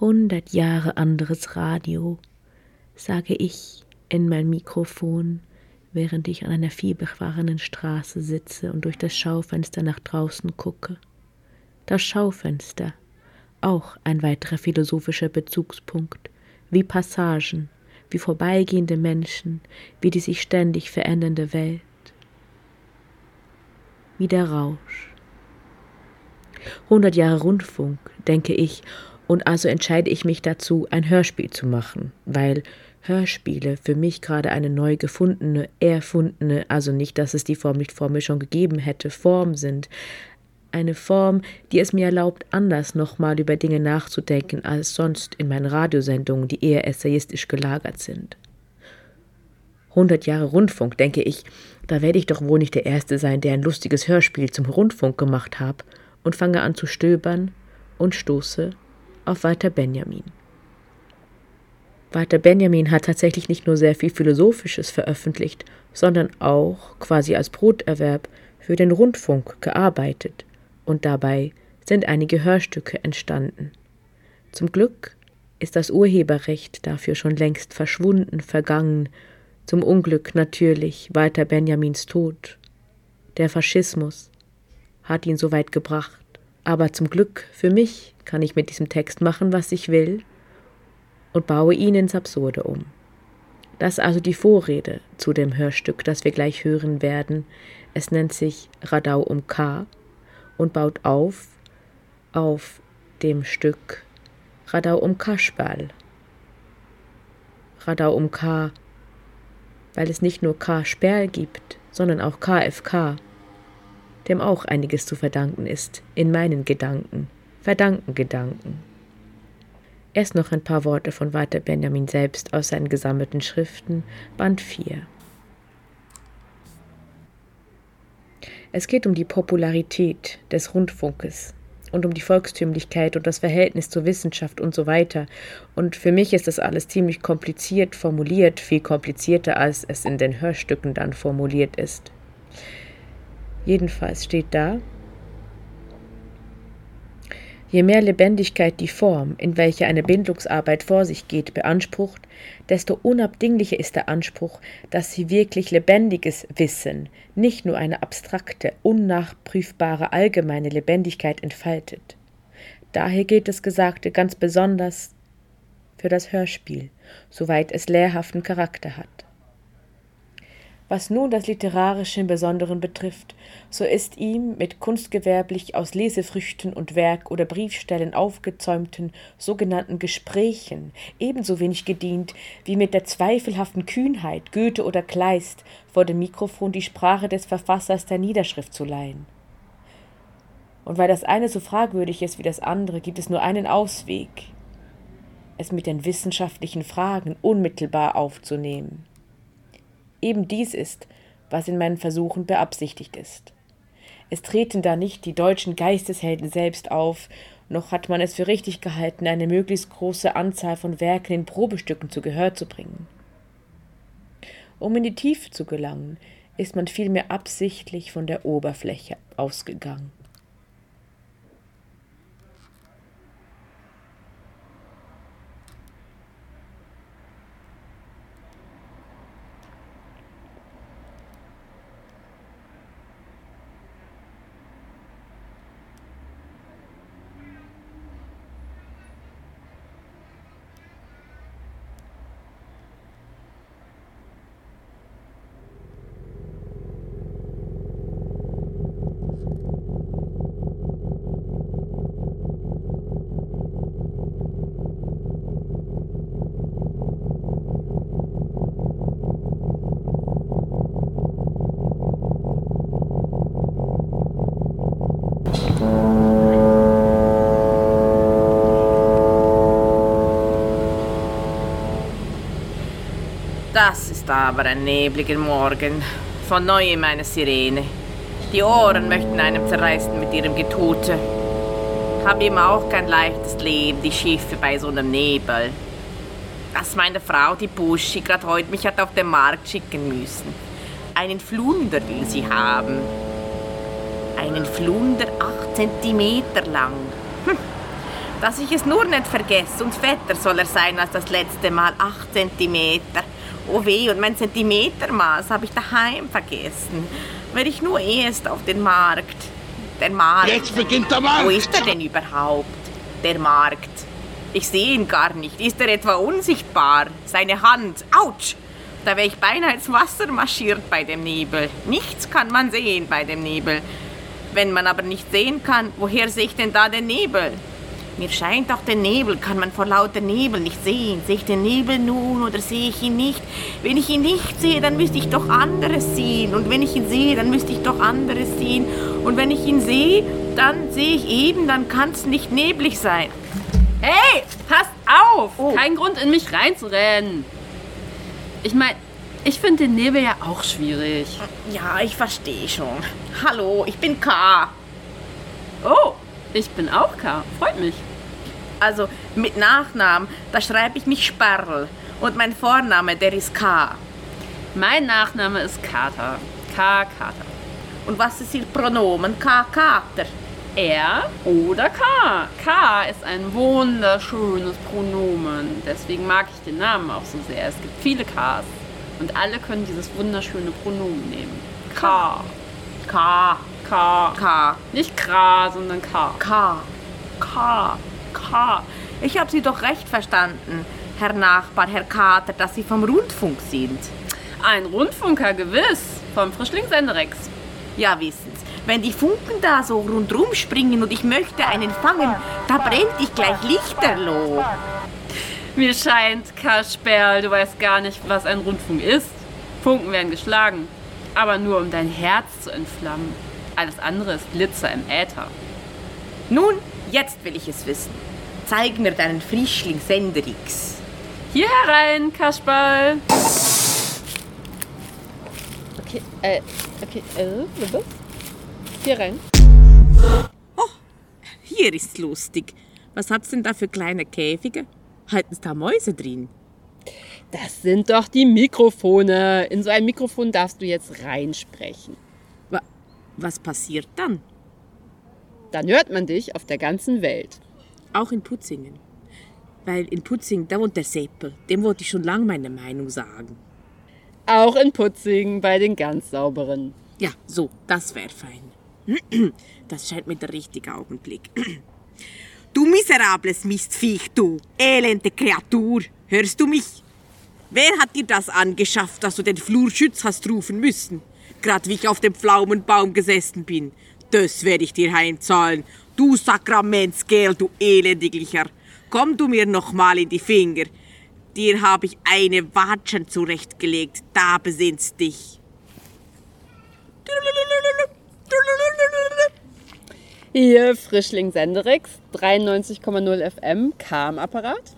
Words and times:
Hundert 0.00 0.52
Jahre 0.52 0.96
anderes 0.96 1.56
Radio, 1.56 2.18
sage 2.94 3.34
ich 3.34 3.82
in 4.08 4.28
mein 4.28 4.48
Mikrofon, 4.48 5.40
während 5.92 6.28
ich 6.28 6.44
an 6.44 6.52
einer 6.52 6.70
vielbefahrenen 6.70 7.58
Straße 7.58 8.22
sitze 8.22 8.72
und 8.72 8.84
durch 8.84 8.96
das 8.96 9.16
Schaufenster 9.16 9.82
nach 9.82 9.98
draußen 9.98 10.56
gucke. 10.56 10.98
Das 11.86 12.00
Schaufenster, 12.00 12.94
auch 13.60 13.96
ein 14.04 14.22
weiterer 14.22 14.56
philosophischer 14.56 15.28
Bezugspunkt, 15.28 16.30
wie 16.70 16.84
Passagen, 16.84 17.68
wie 18.08 18.18
vorbeigehende 18.18 18.96
Menschen, 18.96 19.60
wie 20.00 20.10
die 20.10 20.20
sich 20.20 20.40
ständig 20.40 20.92
verändernde 20.92 21.52
Welt, 21.52 21.80
wie 24.16 24.28
der 24.28 24.48
Rausch. 24.48 25.12
Hundert 26.88 27.16
Jahre 27.16 27.40
Rundfunk, 27.40 27.98
denke 28.28 28.54
ich, 28.54 28.84
und 29.28 29.46
also 29.46 29.68
entscheide 29.68 30.10
ich 30.10 30.24
mich 30.24 30.42
dazu, 30.42 30.88
ein 30.90 31.08
Hörspiel 31.08 31.50
zu 31.50 31.66
machen, 31.66 32.12
weil 32.24 32.64
Hörspiele 33.02 33.76
für 33.76 33.94
mich 33.94 34.22
gerade 34.22 34.50
eine 34.50 34.70
neu 34.70 34.96
gefundene, 34.96 35.68
erfundene, 35.80 36.64
also 36.68 36.92
nicht, 36.92 37.18
dass 37.18 37.34
es 37.34 37.44
die 37.44 37.54
Form 37.54 37.76
nicht 37.76 37.92
vor 37.92 38.08
mir 38.08 38.22
schon 38.22 38.38
gegeben 38.38 38.78
hätte, 38.78 39.10
Form 39.10 39.54
sind. 39.54 39.88
Eine 40.72 40.94
Form, 40.94 41.42
die 41.72 41.78
es 41.78 41.92
mir 41.92 42.06
erlaubt, 42.06 42.46
anders 42.50 42.94
nochmal 42.94 43.38
über 43.38 43.56
Dinge 43.56 43.80
nachzudenken, 43.80 44.64
als 44.64 44.94
sonst 44.94 45.34
in 45.36 45.48
meinen 45.48 45.66
Radiosendungen, 45.66 46.48
die 46.48 46.64
eher 46.64 46.88
essayistisch 46.88 47.48
gelagert 47.48 47.98
sind. 47.98 48.36
Hundert 49.94 50.26
Jahre 50.26 50.46
Rundfunk, 50.46 50.96
denke 50.96 51.22
ich, 51.22 51.44
da 51.86 52.00
werde 52.00 52.18
ich 52.18 52.26
doch 52.26 52.40
wohl 52.40 52.58
nicht 52.58 52.74
der 52.74 52.86
Erste 52.86 53.18
sein, 53.18 53.42
der 53.42 53.52
ein 53.52 53.62
lustiges 53.62 54.08
Hörspiel 54.08 54.50
zum 54.50 54.66
Rundfunk 54.66 55.18
gemacht 55.18 55.60
hat, 55.60 55.84
und 56.24 56.34
fange 56.34 56.62
an 56.62 56.74
zu 56.74 56.86
stöbern 56.86 57.52
und 57.96 58.14
stoße 58.14 58.70
auf 59.28 59.44
Walter 59.44 59.70
Benjamin. 59.70 60.24
Walter 62.12 62.38
Benjamin 62.38 62.90
hat 62.90 63.04
tatsächlich 63.04 63.48
nicht 63.48 63.66
nur 63.66 63.76
sehr 63.76 63.94
viel 63.94 64.10
Philosophisches 64.10 64.90
veröffentlicht, 64.90 65.64
sondern 65.92 66.30
auch 66.38 66.98
quasi 66.98 67.36
als 67.36 67.50
Broterwerb 67.50 68.28
für 68.58 68.76
den 68.76 68.90
Rundfunk 68.90 69.60
gearbeitet, 69.60 70.44
und 70.84 71.04
dabei 71.04 71.52
sind 71.86 72.08
einige 72.08 72.44
Hörstücke 72.44 73.04
entstanden. 73.04 73.72
Zum 74.52 74.72
Glück 74.72 75.16
ist 75.58 75.76
das 75.76 75.90
Urheberrecht 75.90 76.86
dafür 76.86 77.14
schon 77.14 77.36
längst 77.36 77.74
verschwunden, 77.74 78.40
vergangen, 78.40 79.10
zum 79.66 79.82
Unglück 79.82 80.34
natürlich 80.34 81.10
Walter 81.12 81.44
Benjamins 81.44 82.06
Tod. 82.06 82.58
Der 83.36 83.50
Faschismus 83.50 84.30
hat 85.02 85.26
ihn 85.26 85.36
so 85.36 85.52
weit 85.52 85.72
gebracht. 85.72 86.18
Aber 86.68 86.92
zum 86.92 87.08
Glück 87.08 87.46
für 87.50 87.70
mich 87.70 88.14
kann 88.26 88.42
ich 88.42 88.54
mit 88.54 88.68
diesem 88.68 88.90
Text 88.90 89.22
machen, 89.22 89.54
was 89.54 89.72
ich 89.72 89.88
will 89.88 90.22
und 91.32 91.46
baue 91.46 91.72
ihn 91.72 91.94
ins 91.94 92.14
Absurde 92.14 92.64
um. 92.64 92.84
Das 93.78 93.94
ist 93.94 94.04
also 94.04 94.20
die 94.20 94.34
Vorrede 94.34 95.00
zu 95.16 95.32
dem 95.32 95.56
Hörstück, 95.56 96.04
das 96.04 96.24
wir 96.24 96.30
gleich 96.30 96.64
hören 96.64 97.00
werden. 97.00 97.46
Es 97.94 98.10
nennt 98.10 98.34
sich 98.34 98.68
Radau 98.82 99.22
um 99.22 99.46
K 99.46 99.86
und 100.58 100.74
baut 100.74 101.00
auf 101.04 101.48
auf 102.34 102.82
dem 103.22 103.44
Stück 103.44 104.04
Radau 104.66 104.98
um 104.98 105.16
Kaschbal. 105.16 105.88
Radau 107.86 108.12
um 108.12 108.30
K, 108.30 108.72
weil 109.94 110.10
es 110.10 110.20
nicht 110.20 110.42
nur 110.42 110.58
K 110.58 110.84
Sperl 110.84 111.28
gibt, 111.28 111.78
sondern 111.92 112.20
auch 112.20 112.40
KFK, 112.40 113.16
dem 114.28 114.40
auch 114.40 114.64
einiges 114.64 115.06
zu 115.06 115.16
verdanken 115.16 115.66
ist, 115.66 116.02
in 116.14 116.30
meinen 116.30 116.64
Gedanken, 116.64 117.28
verdanken 117.60 118.14
Gedanken. 118.14 118.82
Erst 120.14 120.34
noch 120.34 120.52
ein 120.52 120.64
paar 120.64 120.84
Worte 120.84 121.12
von 121.12 121.32
Walter 121.32 121.60
Benjamin 121.60 122.08
selbst 122.08 122.52
aus 122.54 122.68
seinen 122.68 122.88
gesammelten 122.88 123.40
Schriften, 123.40 124.02
Band 124.36 124.60
4. 124.60 125.02
Es 128.72 128.86
geht 128.86 129.06
um 129.06 129.14
die 129.14 129.24
Popularität 129.24 130.38
des 130.50 130.74
Rundfunkes 130.74 131.54
und 131.90 132.04
um 132.04 132.12
die 132.12 132.20
Volkstümlichkeit 132.20 133.16
und 133.16 133.26
das 133.26 133.38
Verhältnis 133.38 133.88
zur 133.88 134.04
Wissenschaft 134.04 134.60
und 134.60 134.74
so 134.74 134.86
weiter. 134.86 135.26
Und 135.74 135.96
für 135.96 136.12
mich 136.12 136.34
ist 136.34 136.46
das 136.46 136.58
alles 136.58 136.88
ziemlich 136.88 137.22
kompliziert 137.22 137.96
formuliert, 137.96 138.60
viel 138.60 138.80
komplizierter, 138.80 139.56
als 139.56 139.84
es 139.84 140.04
in 140.04 140.18
den 140.18 140.40
Hörstücken 140.40 140.94
dann 140.94 141.12
formuliert 141.12 141.76
ist. 141.76 142.12
Jedenfalls 143.68 144.24
steht 144.24 144.46
da, 144.52 144.80
Je 147.70 147.82
mehr 147.82 148.00
Lebendigkeit 148.00 148.80
die 148.80 148.88
Form, 148.88 149.34
in 149.36 149.58
welcher 149.58 149.88
eine 149.88 150.02
Bindungsarbeit 150.02 150.82
vor 150.82 151.04
sich 151.04 151.28
geht, 151.28 151.52
beansprucht, 151.52 152.22
desto 152.70 152.98
unabdinglicher 153.02 153.78
ist 153.78 153.94
der 153.94 154.08
Anspruch, 154.08 154.62
dass 154.88 155.12
sie 155.12 155.28
wirklich 155.28 155.70
lebendiges 155.70 156.48
Wissen, 156.56 157.10
nicht 157.34 157.66
nur 157.66 157.76
eine 157.76 158.02
abstrakte, 158.02 158.72
unnachprüfbare 158.82 160.14
allgemeine 160.14 160.70
Lebendigkeit 160.70 161.42
entfaltet. 161.42 162.16
Daher 162.92 163.26
gilt 163.26 163.48
das 163.48 163.62
Gesagte 163.62 164.12
ganz 164.12 164.34
besonders 164.34 165.14
für 165.98 166.08
das 166.08 166.32
Hörspiel, 166.32 166.88
soweit 167.28 167.70
es 167.70 167.86
lehrhaften 167.86 168.42
Charakter 168.42 168.96
hat. 168.96 169.27
Was 170.88 171.10
nun 171.10 171.30
das 171.30 171.46
Literarische 171.46 172.22
im 172.22 172.28
Besonderen 172.28 172.80
betrifft, 172.80 173.34
so 173.68 173.84
ist 173.84 174.16
ihm 174.16 174.56
mit 174.56 174.80
kunstgewerblich 174.80 175.74
aus 175.74 175.92
Lesefrüchten 175.92 176.72
und 176.72 176.94
Werk 176.94 177.30
oder 177.30 177.44
Briefstellen 177.44 178.14
aufgezäumten 178.14 179.12
sogenannten 179.36 179.98
Gesprächen 179.98 180.92
ebenso 181.18 181.60
wenig 181.60 181.84
gedient, 181.84 182.32
wie 182.64 182.76
mit 182.76 182.94
der 182.94 183.04
zweifelhaften 183.04 183.84
Kühnheit 183.84 184.50
Goethe 184.52 184.82
oder 184.82 185.02
Kleist 185.02 185.62
vor 185.92 186.06
dem 186.06 186.20
Mikrofon 186.20 186.72
die 186.72 186.80
Sprache 186.80 187.28
des 187.28 187.44
Verfassers 187.44 188.06
der 188.06 188.16
Niederschrift 188.16 188.72
zu 188.72 188.86
leihen. 188.86 189.26
Und 190.86 190.96
weil 190.96 191.08
das 191.08 191.22
eine 191.22 191.50
so 191.50 191.60
fragwürdig 191.60 192.22
ist 192.22 192.38
wie 192.38 192.42
das 192.42 192.60
andere, 192.60 193.02
gibt 193.02 193.18
es 193.18 193.28
nur 193.28 193.42
einen 193.42 193.66
Ausweg, 193.66 194.30
es 195.58 195.70
mit 195.70 195.86
den 195.86 196.06
wissenschaftlichen 196.06 196.82
Fragen 196.82 197.36
unmittelbar 197.42 198.16
aufzunehmen. 198.16 199.04
Eben 200.20 200.48
dies 200.48 200.74
ist, 200.74 201.06
was 201.50 201.68
in 201.68 201.78
meinen 201.78 201.96
Versuchen 201.96 202.46
beabsichtigt 202.46 203.16
ist. 203.16 203.52
Es 204.30 204.42
treten 204.42 204.82
da 204.82 204.96
nicht 204.96 205.24
die 205.24 205.34
deutschen 205.34 205.76
Geisteshelden 205.76 206.50
selbst 206.50 206.90
auf, 206.90 207.28
noch 207.68 207.92
hat 207.92 208.08
man 208.08 208.20
es 208.20 208.34
für 208.34 208.46
richtig 208.46 208.80
gehalten, 208.80 209.26
eine 209.26 209.46
möglichst 209.46 209.90
große 209.90 210.36
Anzahl 210.36 210.76
von 210.76 211.00
Werken 211.00 211.32
in 211.32 211.44
Probestücken 211.44 212.10
zu 212.10 212.20
Gehör 212.20 212.54
zu 212.54 212.66
bringen. 212.66 213.06
Um 214.78 214.96
in 214.96 215.02
die 215.02 215.14
Tiefe 215.14 215.50
zu 215.50 215.64
gelangen, 215.64 216.18
ist 216.56 216.76
man 216.76 216.86
vielmehr 216.86 217.30
absichtlich 217.30 218.12
von 218.12 218.26
der 218.26 218.44
Oberfläche 218.44 219.16
ausgegangen. 219.36 220.12
Das 273.78 274.10
ist 274.10 274.28
aber 274.28 274.64
ein 274.64 274.82
nebliger 274.82 275.38
Morgen. 275.38 276.02
Von 276.48 276.66
neuem 276.66 277.04
eine 277.04 277.22
Sirene. 277.22 277.84
Die 278.52 278.60
Ohren 278.60 279.08
möchten 279.08 279.38
einem 279.38 279.68
zerreißen 279.68 280.18
mit 280.18 280.32
ihrem 280.32 280.56
Getute. 280.56 281.16
Hab 282.24 282.42
eben 282.42 282.58
auch 282.58 282.90
kein 282.90 283.06
leichtes 283.06 283.54
Leben, 283.62 284.02
die 284.02 284.10
Schiffe 284.10 284.56
bei 284.60 284.76
so 284.80 284.88
einem 284.88 285.12
Nebel. 285.12 285.70
Dass 286.74 286.96
meine 286.96 287.20
Frau, 287.20 287.54
die 287.54 287.68
Buschi, 287.68 288.20
gerade 288.20 288.48
heute 288.48 288.68
mich 288.68 288.84
hat 288.84 289.00
auf 289.00 289.14
den 289.14 289.28
Markt 289.28 289.68
schicken 289.68 290.08
müssen. 290.08 290.52
Einen 291.14 291.38
Flunder 291.38 292.00
will 292.08 292.26
sie 292.26 292.44
haben. 292.44 292.98
Einen 294.36 294.66
Flunder 294.66 295.28
acht 295.38 295.76
Zentimeter 295.76 296.66
lang. 296.72 296.94
Hm. 297.46 297.56
Dass 298.40 298.58
ich 298.58 298.72
es 298.72 298.84
nur 298.84 299.04
nicht 299.04 299.28
vergesse 299.28 299.84
und 299.84 299.94
fetter 299.94 300.34
soll 300.34 300.58
er 300.58 300.66
sein 300.66 300.98
als 300.98 301.12
das 301.12 301.30
letzte 301.30 301.70
Mal. 301.70 301.92
Acht 301.96 302.32
Zentimeter. 302.32 303.22
Oh 303.70 303.84
weh, 303.84 304.10
und 304.10 304.18
mein 304.18 304.36
Zentimetermaß 304.36 305.50
habe 305.50 305.66
ich 305.66 305.70
daheim 305.72 306.28
vergessen. 306.30 307.06
Wäre 307.52 307.68
ich 307.68 307.82
nur 307.82 308.00
erst 308.00 308.48
auf 308.48 308.64
den 308.64 308.80
Markt. 308.82 309.36
Der 310.00 310.10
Markt. 310.10 310.48
Jetzt 310.48 310.74
beginnt 310.74 311.10
der 311.10 311.20
Markt. 311.20 311.44
Wo 311.44 311.50
ist 311.50 311.74
er 311.74 311.82
denn 311.82 312.00
überhaupt? 312.00 312.66
Der 313.22 313.38
Markt. 313.38 313.90
Ich 314.52 314.66
sehe 314.66 314.94
ihn 314.94 315.06
gar 315.06 315.34
nicht. 315.34 315.60
Ist 315.60 315.80
er 315.80 315.88
etwa 315.88 316.14
unsichtbar? 316.14 317.08
Seine 317.26 317.60
Hand. 317.60 318.04
Autsch! 318.16 318.54
Da 319.04 319.16
wäre 319.16 319.26
ich 319.26 319.36
beinahe 319.36 319.74
ins 319.74 319.90
Wasser 319.90 320.26
marschiert 320.26 320.88
bei 320.90 321.04
dem 321.04 321.22
Nebel. 321.22 321.70
Nichts 321.86 322.28
kann 322.28 322.48
man 322.48 322.70
sehen 322.70 323.06
bei 323.08 323.24
dem 323.24 323.42
Nebel. 323.42 323.82
Wenn 324.52 324.72
man 324.72 324.86
aber 324.86 325.02
nicht 325.02 325.30
sehen 325.30 325.62
kann, 325.62 325.92
woher 325.96 326.28
sehe 326.28 326.44
ich 326.44 326.56
denn 326.56 326.72
da 326.72 326.88
den 326.88 327.06
Nebel? 327.06 327.52
Mir 328.18 328.28
scheint 328.30 328.72
auch 328.72 328.82
der 328.84 328.96
Nebel, 328.96 329.36
kann 329.36 329.60
man 329.60 329.70
vor 329.70 329.86
lauter 329.86 330.20
Nebel 330.20 330.60
nicht 330.60 330.82
sehen. 330.82 331.22
Sehe 331.24 331.36
ich 331.36 331.44
den 331.44 331.62
Nebel 331.62 332.00
nun 332.00 332.42
oder 332.42 332.60
sehe 332.60 332.88
ich 332.88 333.00
ihn 333.00 333.16
nicht? 333.16 333.40
Wenn 333.84 333.96
ich 333.96 334.08
ihn 334.08 334.22
nicht 334.22 334.60
sehe, 334.60 334.80
dann 334.80 334.96
müsste 334.96 335.18
ich 335.18 335.28
doch 335.28 335.48
anderes 335.48 336.16
sehen. 336.16 336.52
Und 336.52 336.68
wenn 336.68 336.82
ich 336.82 336.96
ihn 336.96 337.08
sehe, 337.08 337.36
dann 337.36 337.48
müsste 337.48 337.70
ich 337.70 337.78
doch 337.82 338.00
anderes 338.00 338.58
sehen. 338.58 338.86
Und 339.22 339.36
wenn 339.36 339.52
ich 339.52 339.64
ihn 339.64 339.80
sehe, 339.80 340.24
dann 340.56 340.90
sehe 340.90 341.14
ich 341.14 341.28
eben, 341.28 341.68
dann 341.68 341.86
kann 341.86 342.10
es 342.10 342.26
nicht 342.26 342.50
neblig 342.50 342.98
sein. 342.98 343.30
Hey, 344.00 344.42
passt 344.68 344.90
auf! 345.06 345.52
Oh. 345.56 345.72
Kein 345.74 345.94
Grund, 345.94 346.20
in 346.20 346.30
mich 346.30 346.52
reinzurennen. 346.52 347.44
Ich 348.64 348.74
meine, 348.74 348.96
ich 349.44 349.60
finde 349.60 349.84
den 349.84 349.94
Nebel 349.94 350.24
ja 350.24 350.34
auch 350.40 350.64
schwierig. 350.64 351.28
Ja, 351.72 352.00
ich 352.02 352.16
verstehe 352.16 352.68
schon. 352.68 352.98
Hallo, 353.44 353.84
ich 353.86 353.96
bin 353.98 354.20
K. 354.20 354.70
Oh, 355.84 356.14
ich 356.52 356.68
bin 356.70 356.88
auch 356.88 357.16
K. 357.16 357.44
Freut 357.60 357.78
mich. 357.78 357.94
Also 358.80 359.08
mit 359.34 359.56
Nachnamen, 359.56 360.28
da 360.52 360.60
schreibe 360.60 360.98
ich 360.98 361.06
mich 361.06 361.26
Sperl. 361.26 361.88
Und 362.20 362.36
mein 362.36 362.54
Vorname, 362.54 363.16
der 363.16 363.32
ist 363.32 363.54
K. 363.54 363.94
Mein 364.74 365.06
Nachname 365.06 365.60
ist 365.60 365.82
Kater. 365.82 366.38
K. 366.74 367.04
Kater. 367.04 367.46
Und 368.06 368.18
was 368.18 368.40
ist 368.40 368.54
Ihr 368.54 368.64
Pronomen? 368.64 369.38
K. 369.38 369.64
Kater. 369.72 370.26
Er 370.76 371.28
oder 371.44 371.90
K. 371.90 372.48
K 372.62 373.04
ist 373.10 373.24
ein 373.24 373.52
wunderschönes 373.52 374.76
Pronomen. 374.90 375.82
Deswegen 375.84 376.26
mag 376.26 376.46
ich 376.54 376.62
den 376.64 376.78
Namen 376.78 377.10
auch 377.10 377.24
so 377.24 377.38
sehr. 377.48 377.68
Es 377.68 377.74
gibt 377.80 378.00
viele 378.02 378.24
Ks. 378.24 378.64
Und 379.18 379.36
alle 379.36 379.58
können 379.58 379.84
dieses 379.86 380.08
wunderschöne 380.16 380.70
Pronomen 380.82 381.28
nehmen. 381.30 381.60
K. 381.94 382.44
K. 383.08 383.56
K. 383.88 384.32
K. 384.38 384.76
Nicht 384.92 385.16
Kra, 385.16 385.70
sondern 385.72 386.00
K. 386.00 386.34
K. 386.38 386.76
K. 387.40 387.98
K. 388.32 388.82
Ich 389.20 389.38
habe 389.38 389.50
Sie 389.50 389.60
doch 389.60 389.82
recht 389.82 390.08
verstanden, 390.08 390.84
Herr 391.18 391.32
Nachbar, 391.32 391.88
Herr 391.88 392.04
Kater, 392.04 392.52
dass 392.52 392.74
Sie 392.74 392.82
vom 392.82 393.04
Rundfunk 393.04 393.58
sind. 393.70 393.98
Ein 394.62 394.86
Rundfunker, 394.86 395.54
gewiss. 395.54 396.02
Vom 396.34 396.52
Frischling 396.52 396.86
Senderex. 396.88 397.36
Ja, 397.96 398.18
wissen's. 398.20 398.60
Wenn 398.86 399.02
die 399.02 399.12
Funken 399.12 399.60
da 399.60 399.82
so 399.82 400.00
rundrum 400.00 400.54
springen 400.54 401.02
und 401.02 401.12
ich 401.12 401.24
möchte 401.24 401.66
einen 401.66 401.90
fangen, 401.90 402.34
da 402.68 402.78
brennt 402.78 403.10
ich 403.18 403.34
gleich 403.34 403.62
lichterloh. 403.62 404.64
Mir 405.76 405.94
scheint, 405.94 406.56
Kasperl, 406.56 407.42
du 407.42 407.50
weißt 407.50 407.78
gar 407.78 408.00
nicht, 408.00 408.20
was 408.28 408.46
ein 408.46 408.60
Rundfunk 408.60 409.02
ist. 409.02 409.28
Funken 409.84 410.10
werden 410.10 410.30
geschlagen, 410.30 410.88
aber 411.34 411.58
nur 411.58 411.78
um 411.78 411.90
dein 411.90 412.08
Herz 412.08 412.46
zu 412.62 412.70
entflammen. 412.70 413.32
Alles 413.76 413.98
andere 413.98 414.34
ist 414.34 414.52
Glitzer 414.52 414.90
im 414.90 415.08
Äther. 415.08 415.46
Nun, 416.50 416.74
jetzt 417.10 417.44
will 417.44 417.56
ich 417.56 417.68
es 417.68 417.86
wissen. 417.86 418.10
Zeig 418.66 418.98
mir 418.98 419.12
deinen 419.12 419.40
Frischling 419.40 420.00
Senderix. 420.00 420.96
Hier 421.52 421.68
herein, 421.84 422.32
Kasperl. 422.32 423.18
Okay, 425.98 426.22
äh, 426.42 426.60
okay, 427.02 427.22
äh, 427.36 427.92
was? 427.92 428.04
Hier 429.04 429.18
rein. 429.18 429.40
Oh, 430.76 430.88
hier 431.62 431.92
ist 431.94 432.18
lustig. 432.18 432.74
Was 433.14 433.30
hat's 433.30 433.50
denn 433.50 433.62
da 433.62 433.72
für 433.74 433.88
kleine 433.88 434.24
Käfige? 434.24 434.86
Halten's 435.30 435.60
da 435.60 435.74
Mäuse 435.74 436.14
drin? 436.14 436.48
Das 437.50 437.82
sind 437.82 438.10
doch 438.10 438.28
die 438.28 438.44
Mikrofone. 438.44 439.66
In 439.66 439.82
so 439.82 439.90
ein 439.90 440.04
Mikrofon 440.04 440.52
darfst 440.52 440.82
du 440.82 440.86
jetzt 440.86 441.22
reinsprechen. 441.24 442.16
Wa 442.70 442.80
was 443.36 443.58
passiert 443.58 444.08
dann? 444.16 444.42
Dann 445.70 445.88
hört 445.88 446.10
man 446.10 446.26
dich 446.26 446.54
auf 446.54 446.64
der 446.64 446.78
ganzen 446.78 447.22
Welt. 447.22 447.60
Auch 448.12 448.32
in 448.32 448.42
Putzingen. 448.42 448.98
Weil 449.84 450.06
in 450.06 450.22
Putzingen, 450.22 450.68
da 450.68 450.78
wohnt 450.78 450.96
der 450.96 451.04
Seppel. 451.04 451.54
Dem 451.68 451.82
wollte 451.82 452.02
ich 452.02 452.10
schon 452.10 452.22
lange 452.22 452.44
meine 452.44 452.70
Meinung 452.70 453.08
sagen. 453.10 453.56
Auch 454.46 454.76
in 454.76 454.92
Putzingen 454.92 455.60
bei 455.60 455.78
den 455.78 455.94
ganz 455.94 456.30
sauberen. 456.30 456.94
Ja, 457.18 457.30
so, 457.46 457.70
das 457.86 458.14
wäre 458.14 458.30
fein. 458.30 458.72
Das 459.88 460.06
scheint 460.06 460.26
mir 460.26 460.36
der 460.36 460.52
richtige 460.52 460.94
Augenblick. 460.94 461.50
Du 462.74 462.84
miserables 462.84 463.64
Mistviech, 463.64 464.30
du 464.34 464.58
elende 464.78 465.30
Kreatur, 465.30 466.02
hörst 466.26 466.60
du 466.60 466.66
mich? 466.66 467.02
Wer 467.70 467.90
hat 467.98 468.14
dir 468.14 468.24
das 468.24 468.50
angeschafft, 468.50 469.24
dass 469.24 469.36
du 469.36 469.42
den 469.42 469.56
Flurschütz 469.56 470.22
hast 470.22 470.48
rufen 470.48 470.78
müssen? 470.78 471.22
Grad 471.62 471.88
wie 471.88 471.94
ich 471.94 472.06
auf 472.06 472.20
dem 472.20 472.34
Pflaumenbaum 472.34 473.14
gesessen 473.14 473.64
bin. 473.64 473.92
Das 474.30 474.62
werde 474.64 474.84
ich 474.84 474.92
dir 474.92 475.12
heimzahlen. 475.12 475.84
Du 476.14 476.36
Sakramentsgel, 476.36 477.54
du 477.54 477.70
elendiglicher. 477.80 478.66
Komm 479.08 479.36
du 479.36 479.48
mir 479.48 479.64
noch 479.64 479.92
mal 479.92 480.18
in 480.18 480.28
die 480.28 480.38
Finger. 480.38 480.84
Dir 481.56 481.80
habe 481.80 482.06
ich 482.06 482.18
eine 482.30 482.74
Watschen 482.74 483.26
zurechtgelegt. 483.26 484.22
Da 484.34 484.58
besinnst 484.58 485.18
dich. 485.18 485.58
Hier 490.52 490.96
Frischling 490.96 491.52
Senderix, 491.52 492.10
93,0 492.34 493.50
FM, 493.50 493.94
K 493.96 494.28
am 494.28 494.38
Apparat. 494.38 494.96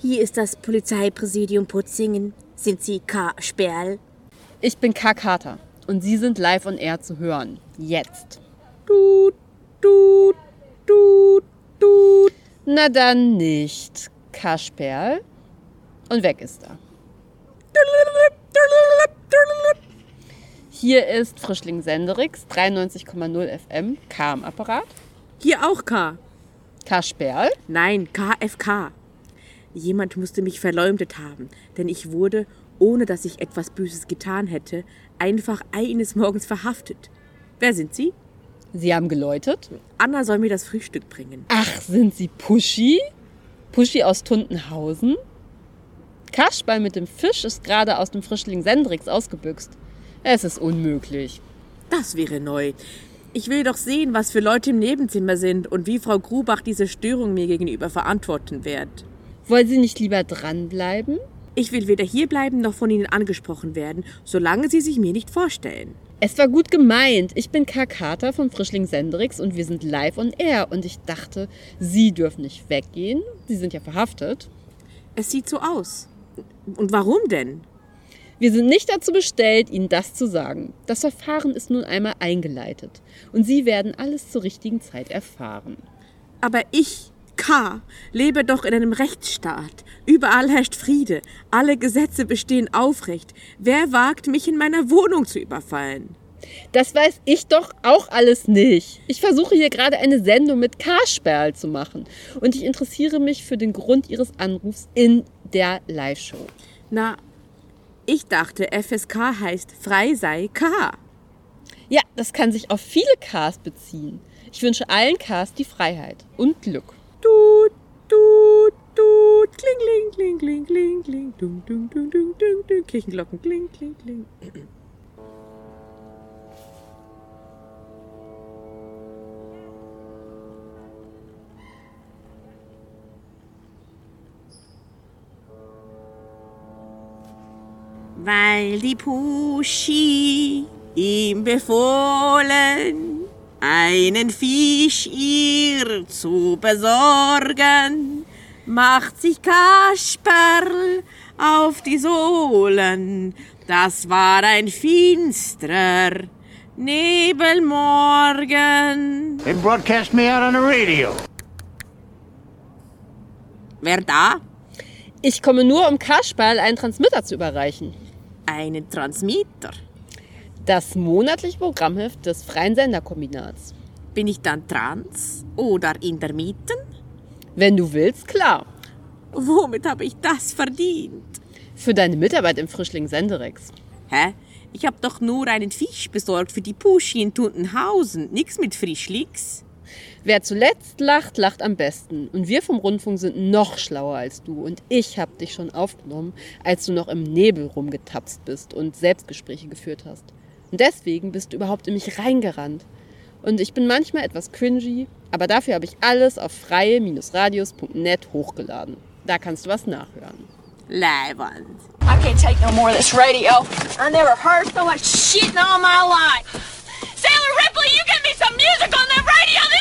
Hier 0.00 0.22
ist 0.22 0.36
das 0.36 0.56
Polizeipräsidium 0.56 1.66
Putzingen. 1.66 2.32
Sind 2.56 2.82
Sie 2.82 3.00
K. 3.00 3.34
Sperl? 3.38 3.98
Ich 4.60 4.78
bin 4.78 4.94
K. 4.94 5.14
Kater 5.14 5.58
und 5.88 6.02
Sie 6.02 6.18
sind 6.18 6.38
live 6.38 6.66
on 6.66 6.76
air 6.76 7.00
zu 7.00 7.18
hören. 7.18 7.58
Jetzt. 7.78 8.40
Tut, 8.86 9.34
tut, 9.80 10.36
tut, 10.86 11.44
tut. 11.80 12.32
Na 12.66 12.88
dann 12.88 13.36
nicht. 13.36 14.10
K. 14.32 14.58
Sperl. 14.58 15.22
Und 16.10 16.22
weg 16.22 16.40
ist 16.40 16.62
er. 16.62 16.78
Hier 20.70 21.08
ist 21.08 21.40
Frischling 21.40 21.82
Senderix, 21.82 22.46
93,0 22.50 23.58
FM, 23.58 23.96
K 24.08 24.32
am 24.32 24.44
Apparat. 24.44 24.86
Hier 25.38 25.66
auch 25.66 25.84
K. 25.84 26.18
K. 26.84 27.02
Sperl? 27.02 27.50
Nein, 27.66 28.08
KFK. 28.12 28.92
Jemand 29.74 30.16
musste 30.16 30.42
mich 30.42 30.60
verleumdet 30.60 31.18
haben, 31.18 31.48
denn 31.76 31.88
ich 31.88 32.10
wurde, 32.12 32.46
ohne 32.78 33.06
dass 33.06 33.24
ich 33.24 33.40
etwas 33.40 33.70
Böses 33.70 34.06
getan 34.06 34.46
hätte, 34.46 34.84
einfach 35.18 35.62
eines 35.72 36.14
Morgens 36.14 36.46
verhaftet. 36.46 37.10
Wer 37.60 37.74
sind 37.74 37.94
Sie? 37.94 38.12
Sie 38.72 38.94
haben 38.94 39.08
geläutet? 39.08 39.70
Anna 39.96 40.24
soll 40.24 40.38
mir 40.38 40.50
das 40.50 40.64
Frühstück 40.64 41.08
bringen. 41.08 41.44
Ach, 41.48 41.80
sind 41.80 42.14
Sie 42.14 42.28
Puschi? 42.28 43.00
Puschi 43.72 44.02
aus 44.02 44.24
Tuntenhausen? 44.24 45.16
Kaschball 46.32 46.80
mit 46.80 46.94
dem 46.94 47.06
Fisch 47.06 47.44
ist 47.44 47.64
gerade 47.64 47.98
aus 47.98 48.10
dem 48.10 48.22
Frischling 48.22 48.62
Sendrix 48.62 49.08
ausgebüxt. 49.08 49.72
Es 50.22 50.44
ist 50.44 50.58
unmöglich. 50.58 51.40
Das 51.90 52.16
wäre 52.16 52.40
neu. 52.40 52.74
Ich 53.32 53.48
will 53.48 53.62
doch 53.62 53.76
sehen, 53.76 54.14
was 54.14 54.30
für 54.30 54.40
Leute 54.40 54.70
im 54.70 54.78
Nebenzimmer 54.78 55.36
sind 55.36 55.70
und 55.70 55.86
wie 55.86 55.98
Frau 55.98 56.18
Grubach 56.18 56.60
diese 56.60 56.88
Störung 56.88 57.34
mir 57.34 57.46
gegenüber 57.46 57.90
verantworten 57.90 58.64
wird. 58.64 58.88
Wollen 59.46 59.66
Sie 59.66 59.78
nicht 59.78 59.98
lieber 59.98 60.24
dranbleiben? 60.24 61.18
Ich 61.58 61.72
will 61.72 61.88
weder 61.88 62.04
hierbleiben 62.04 62.60
noch 62.60 62.72
von 62.72 62.88
Ihnen 62.88 63.06
angesprochen 63.06 63.74
werden, 63.74 64.04
solange 64.22 64.70
Sie 64.70 64.80
sich 64.80 64.96
mir 64.96 65.12
nicht 65.12 65.28
vorstellen. 65.28 65.96
Es 66.20 66.38
war 66.38 66.46
gut 66.46 66.70
gemeint. 66.70 67.32
Ich 67.34 67.50
bin 67.50 67.66
Kakata 67.66 68.30
von 68.30 68.52
Frischling 68.52 68.86
Sendrix 68.86 69.40
und 69.40 69.56
wir 69.56 69.64
sind 69.64 69.82
live 69.82 70.18
on 70.18 70.30
air. 70.38 70.68
Und 70.70 70.84
ich 70.84 71.00
dachte, 71.00 71.48
Sie 71.80 72.12
dürfen 72.12 72.42
nicht 72.42 72.70
weggehen. 72.70 73.22
Sie 73.48 73.56
sind 73.56 73.72
ja 73.72 73.80
verhaftet. 73.80 74.48
Es 75.16 75.32
sieht 75.32 75.48
so 75.48 75.58
aus. 75.58 76.08
Und 76.76 76.92
warum 76.92 77.18
denn? 77.28 77.62
Wir 78.38 78.52
sind 78.52 78.66
nicht 78.66 78.88
dazu 78.88 79.10
bestellt, 79.10 79.68
Ihnen 79.68 79.88
das 79.88 80.14
zu 80.14 80.28
sagen. 80.28 80.74
Das 80.86 81.00
Verfahren 81.00 81.56
ist 81.56 81.70
nun 81.70 81.82
einmal 81.82 82.14
eingeleitet. 82.20 83.02
Und 83.32 83.42
Sie 83.42 83.66
werden 83.66 83.96
alles 83.96 84.30
zur 84.30 84.44
richtigen 84.44 84.80
Zeit 84.80 85.10
erfahren. 85.10 85.76
Aber 86.40 86.62
ich, 86.70 87.07
K., 87.38 87.80
lebe 88.12 88.44
doch 88.44 88.64
in 88.64 88.74
einem 88.74 88.92
Rechtsstaat. 88.92 89.84
Überall 90.04 90.50
herrscht 90.50 90.74
Friede. 90.74 91.22
Alle 91.50 91.78
Gesetze 91.78 92.26
bestehen 92.26 92.72
aufrecht. 92.74 93.32
Wer 93.58 93.92
wagt, 93.92 94.26
mich 94.26 94.46
in 94.46 94.58
meiner 94.58 94.90
Wohnung 94.90 95.24
zu 95.24 95.38
überfallen? 95.38 96.14
Das 96.72 96.94
weiß 96.94 97.20
ich 97.24 97.46
doch 97.46 97.72
auch 97.82 98.08
alles 98.10 98.48
nicht. 98.48 99.00
Ich 99.06 99.20
versuche 99.20 99.54
hier 99.54 99.70
gerade 99.70 99.98
eine 99.98 100.22
Sendung 100.22 100.58
mit 100.58 100.78
Kasperl 100.78 101.54
zu 101.54 101.68
machen. 101.68 102.04
Und 102.40 102.54
ich 102.54 102.64
interessiere 102.64 103.18
mich 103.18 103.44
für 103.44 103.56
den 103.56 103.72
Grund 103.72 104.10
Ihres 104.10 104.32
Anrufs 104.38 104.88
in 104.94 105.24
der 105.52 105.80
Live-Show. 105.86 106.46
Na, 106.90 107.16
ich 108.06 108.26
dachte, 108.26 108.68
FSK 108.72 109.40
heißt 109.40 109.74
Frei 109.80 110.14
sei 110.14 110.48
K. 110.52 110.66
Ja, 111.88 112.02
das 112.16 112.32
kann 112.32 112.52
sich 112.52 112.70
auf 112.70 112.80
viele 112.80 113.14
Ks 113.20 113.58
beziehen. 113.58 114.20
Ich 114.52 114.62
wünsche 114.62 114.88
allen 114.88 115.16
Ks 115.18 115.54
die 115.54 115.64
Freiheit 115.64 116.24
und 116.36 116.60
Glück. 116.62 116.97
Tut, 119.48 119.56
kling, 119.56 119.78
kling, 119.80 120.10
kling, 120.12 120.38
kling, 120.38 120.64
kling, 120.66 121.02
kling, 121.02 121.34
dung, 121.38 121.62
dung, 121.66 121.88
dung, 121.88 122.10
dung, 122.10 122.34
dung, 122.38 122.62
dung, 122.68 122.84
Kirchenglocken, 122.84 123.40
kling, 123.40 123.68
kling, 123.72 123.96
kling. 124.02 124.26
Weil 138.16 138.78
die 138.80 138.96
Puschi 138.96 140.66
ihm 140.94 141.44
befohlen, 141.44 143.24
einen 143.60 144.30
Fisch 144.30 145.06
ihr 145.06 146.06
zu 146.06 146.58
besorgen, 146.60 148.17
macht 148.68 149.20
sich 149.20 149.42
Kasperl 149.42 151.02
auf 151.38 151.82
die 151.82 151.98
Sohlen. 151.98 153.34
Das 153.66 154.08
war 154.08 154.44
ein 154.44 154.68
finsterer 154.68 156.28
Nebelmorgen. 156.76 159.38
They 159.42 159.54
broadcast 159.54 160.14
me 160.14 160.32
out 160.32 160.42
on 160.42 160.52
the 160.52 160.60
radio. 160.60 161.10
Wer 163.80 164.02
da? 164.02 164.36
Ich 165.22 165.42
komme 165.42 165.64
nur, 165.64 165.88
um 165.88 165.98
Kasperl 165.98 166.60
einen 166.60 166.76
Transmitter 166.76 167.24
zu 167.24 167.34
überreichen. 167.34 167.94
Einen 168.46 168.88
Transmitter. 168.90 169.72
Das 170.64 170.94
monatliche 170.94 171.58
Programmheft 171.58 172.24
des 172.26 172.44
Freien 172.44 172.74
Senderkombinats. 172.74 173.74
Bin 174.14 174.26
ich 174.26 174.40
dann 174.40 174.66
trans 174.68 175.44
oder 175.56 175.94
intermitten? 176.02 176.87
Wenn 177.58 177.76
du 177.76 177.92
willst, 177.92 178.28
klar. 178.28 178.66
Womit 179.32 179.84
habe 179.84 180.04
ich 180.04 180.14
das 180.22 180.52
verdient? 180.52 181.24
Für 181.74 181.92
deine 181.92 182.14
Mitarbeit 182.14 182.56
im 182.56 182.68
Frischling 182.68 183.08
Senderex. 183.08 183.72
Hä? 184.06 184.34
Ich 184.72 184.86
habe 184.86 184.98
doch 185.00 185.20
nur 185.20 185.48
einen 185.48 185.72
Fisch 185.72 186.08
besorgt 186.08 186.52
für 186.52 186.60
die 186.60 186.72
Puschi 186.72 187.20
in 187.20 187.34
Tuntenhausen. 187.34 188.30
Nix 188.30 188.60
mit 188.60 188.76
Frischlix. 188.76 189.64
Wer 190.22 190.42
zuletzt 190.42 191.00
lacht, 191.00 191.36
lacht 191.36 191.60
am 191.60 191.74
besten. 191.74 192.28
Und 192.28 192.46
wir 192.46 192.62
vom 192.62 192.76
Rundfunk 192.76 193.18
sind 193.18 193.36
noch 193.36 193.76
schlauer 193.76 194.18
als 194.18 194.44
du. 194.44 194.64
Und 194.64 194.84
ich 194.88 195.18
habe 195.18 195.36
dich 195.36 195.52
schon 195.52 195.72
aufgenommen, 195.72 196.34
als 196.62 196.86
du 196.86 196.92
noch 196.92 197.08
im 197.08 197.24
Nebel 197.24 197.66
rumgetapst 197.66 198.44
bist 198.44 198.72
und 198.72 198.94
Selbstgespräche 198.94 199.66
geführt 199.66 200.04
hast. 200.06 200.26
Und 200.70 200.78
deswegen 200.78 201.32
bist 201.32 201.52
du 201.52 201.56
überhaupt 201.56 201.88
in 201.88 201.94
mich 201.94 202.20
reingerannt. 202.20 202.86
Und 203.42 203.60
ich 203.60 203.72
bin 203.72 203.88
manchmal 203.88 204.24
etwas 204.24 204.52
cringy, 204.52 205.08
aber 205.30 205.46
dafür 205.46 205.74
habe 205.74 205.84
ich 205.84 205.96
alles 206.00 206.38
auf 206.38 206.52
freie-radios.net 206.52 208.28
hochgeladen. 208.32 208.96
Da 209.24 209.38
kannst 209.38 209.66
du 209.66 209.70
was 209.70 209.86
nachhören. 209.86 210.48
Leiwand. 210.88 211.80
I 212.02 212.16
can't 212.22 212.40
take 212.40 212.58
no 212.62 212.72
more 212.72 212.90
of 212.90 212.96
this 212.96 213.12
radio. 213.14 213.66
I 213.98 214.10
never 214.10 214.34
heard 214.34 214.66
so 214.74 214.84
much 214.84 215.04
shit 215.04 215.50
in 215.50 215.58
all 215.58 215.78
my 215.78 216.02
life. 216.08 216.84
Sailor 217.14 217.54
Ripley, 217.60 217.88
you 217.92 218.02
get 218.06 218.22
me 218.24 218.32
some 218.34 218.56
music 218.56 218.90
on 218.98 219.06
that 219.08 219.24
radio 219.26 219.77